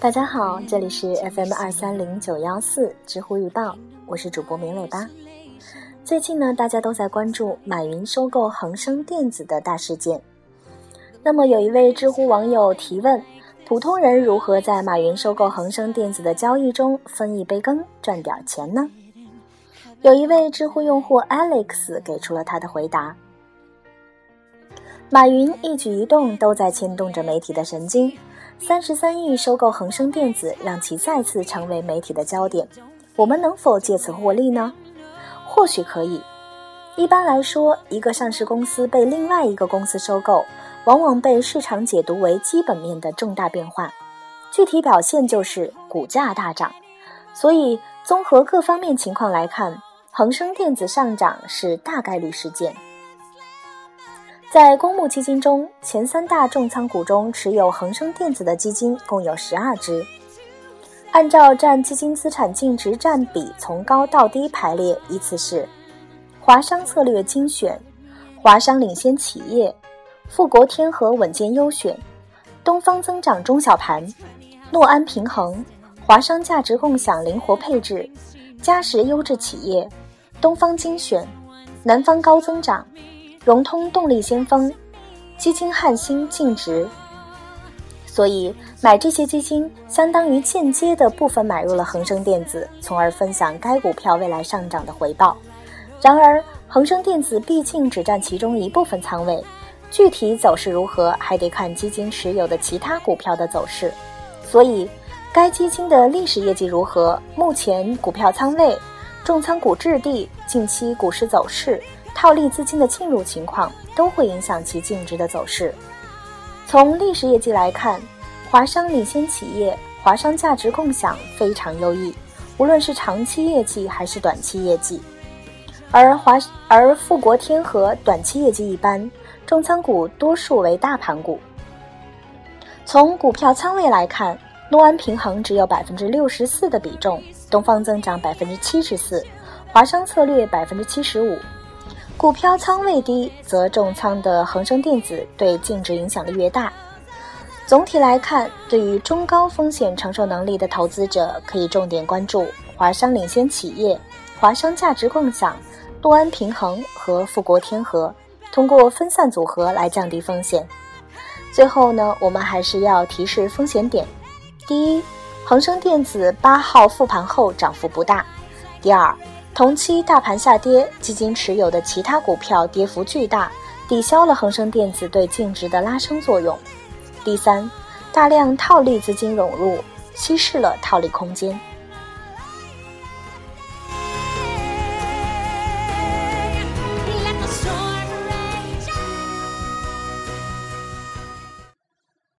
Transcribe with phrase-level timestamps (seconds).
[0.00, 5.08] 大家好，这里是 FM 二三零九幺四知乎日报，我是主播明磊吧。
[6.04, 10.20] 最近呢，大家都在关注马云收购恒生电子的大事件。
[11.22, 13.22] 那么，有一位知乎网友提问：
[13.64, 18.90] 普通人如何在马云收购恒生电子的交易中分一杯羹，赚点钱呢？
[20.02, 23.14] 有一位知乎用户 Alex 给出了他的回答。
[25.12, 28.16] 马云一举一动都在牵动着媒体的神经，
[28.60, 32.68] 三十三亿收购恒生电子，让其再次成为媒体的焦点。
[33.16, 34.72] 我们能否借此获利呢？
[35.44, 36.22] 或许可以。
[36.94, 40.44] 一般来说，一个上市公司被另外一个公司收购，
[40.84, 43.92] 往往被市场解读为基本面的重大变化，
[44.52, 46.70] 具体表现就是股价大涨。
[47.34, 49.76] 所以，综合各方面情况来看，
[50.12, 52.72] 恒生电子上涨是大概率事件。
[54.50, 60.04] 在公募基金中，前三大重仓股中持有恒生电子的基金共有十二只。
[61.12, 65.68] 按照占基金资产净值占比从高到低排列，依次是：
[66.40, 67.80] 华商策略精选、
[68.42, 69.72] 华商领先企业、
[70.28, 71.96] 富国天合稳健优选、
[72.64, 74.04] 东方增长中小盘、
[74.72, 75.64] 诺安平衡、
[76.04, 78.10] 华商价值共享灵活配置、
[78.60, 79.88] 嘉实优质企业、
[80.40, 81.24] 东方精选、
[81.84, 82.84] 南方高增长。
[83.42, 84.70] 融通动力先锋
[85.38, 86.86] 基金汉芯净值，
[88.04, 95.34] 所以买这些基金相当于间接的部分买入了恒生电子，从而分享该股票未来上涨的回报。
[96.02, 99.42] 然而，恒生电子毕竟只占其中一部分仓位，
[99.90, 103.90] 具体走势如何还得看基金持有的其他股票的走势。
[104.44, 104.86] 所以，
[105.32, 108.76] 该基金的历史业绩如何，目前股票仓位、
[109.24, 111.82] 重仓股质地、近期股市走势。
[112.20, 115.74] 套利资金的进入情况都会影响其净值的走势。
[116.66, 117.98] 从历史业绩来看，
[118.50, 122.14] 华商领先企业、华商价值共享非常优异，
[122.58, 125.00] 无论是长期业绩还是短期业绩。
[125.90, 126.38] 而华
[126.68, 129.10] 而富国天合短期业绩一般，
[129.46, 131.40] 重仓股多数为大盘股。
[132.84, 134.38] 从股票仓位来看，
[134.70, 139.24] 诺安平衡只有百分之六十四的比重，东方增长百分之七十四，
[139.72, 141.38] 华商策略百分之七十五。
[142.20, 146.70] 股票仓位低，则重仓的恒生电子对净值影响力越大。
[147.66, 153.98] 总体来看，对于中高风险承受能力的投资者，可以重点关注华商领先企业、
[154.38, 155.56] 华商价值共享、
[156.02, 158.14] 诺安平衡和富国天合，
[158.52, 160.68] 通过分散组合来降低风险。
[161.54, 164.06] 最后呢，我们还是要提示风险点：
[164.68, 165.02] 第一，
[165.42, 168.22] 恒生电子八号复盘后涨幅不大；
[168.82, 169.16] 第二。
[169.52, 173.50] 同期大盘下跌，基金持有的其他股票跌幅巨大，
[173.88, 176.56] 抵消了恒生电子对净值的拉升作用。
[177.24, 177.68] 第三，
[178.12, 179.78] 大量套利资金涌入，
[180.14, 181.58] 稀释了套利空间。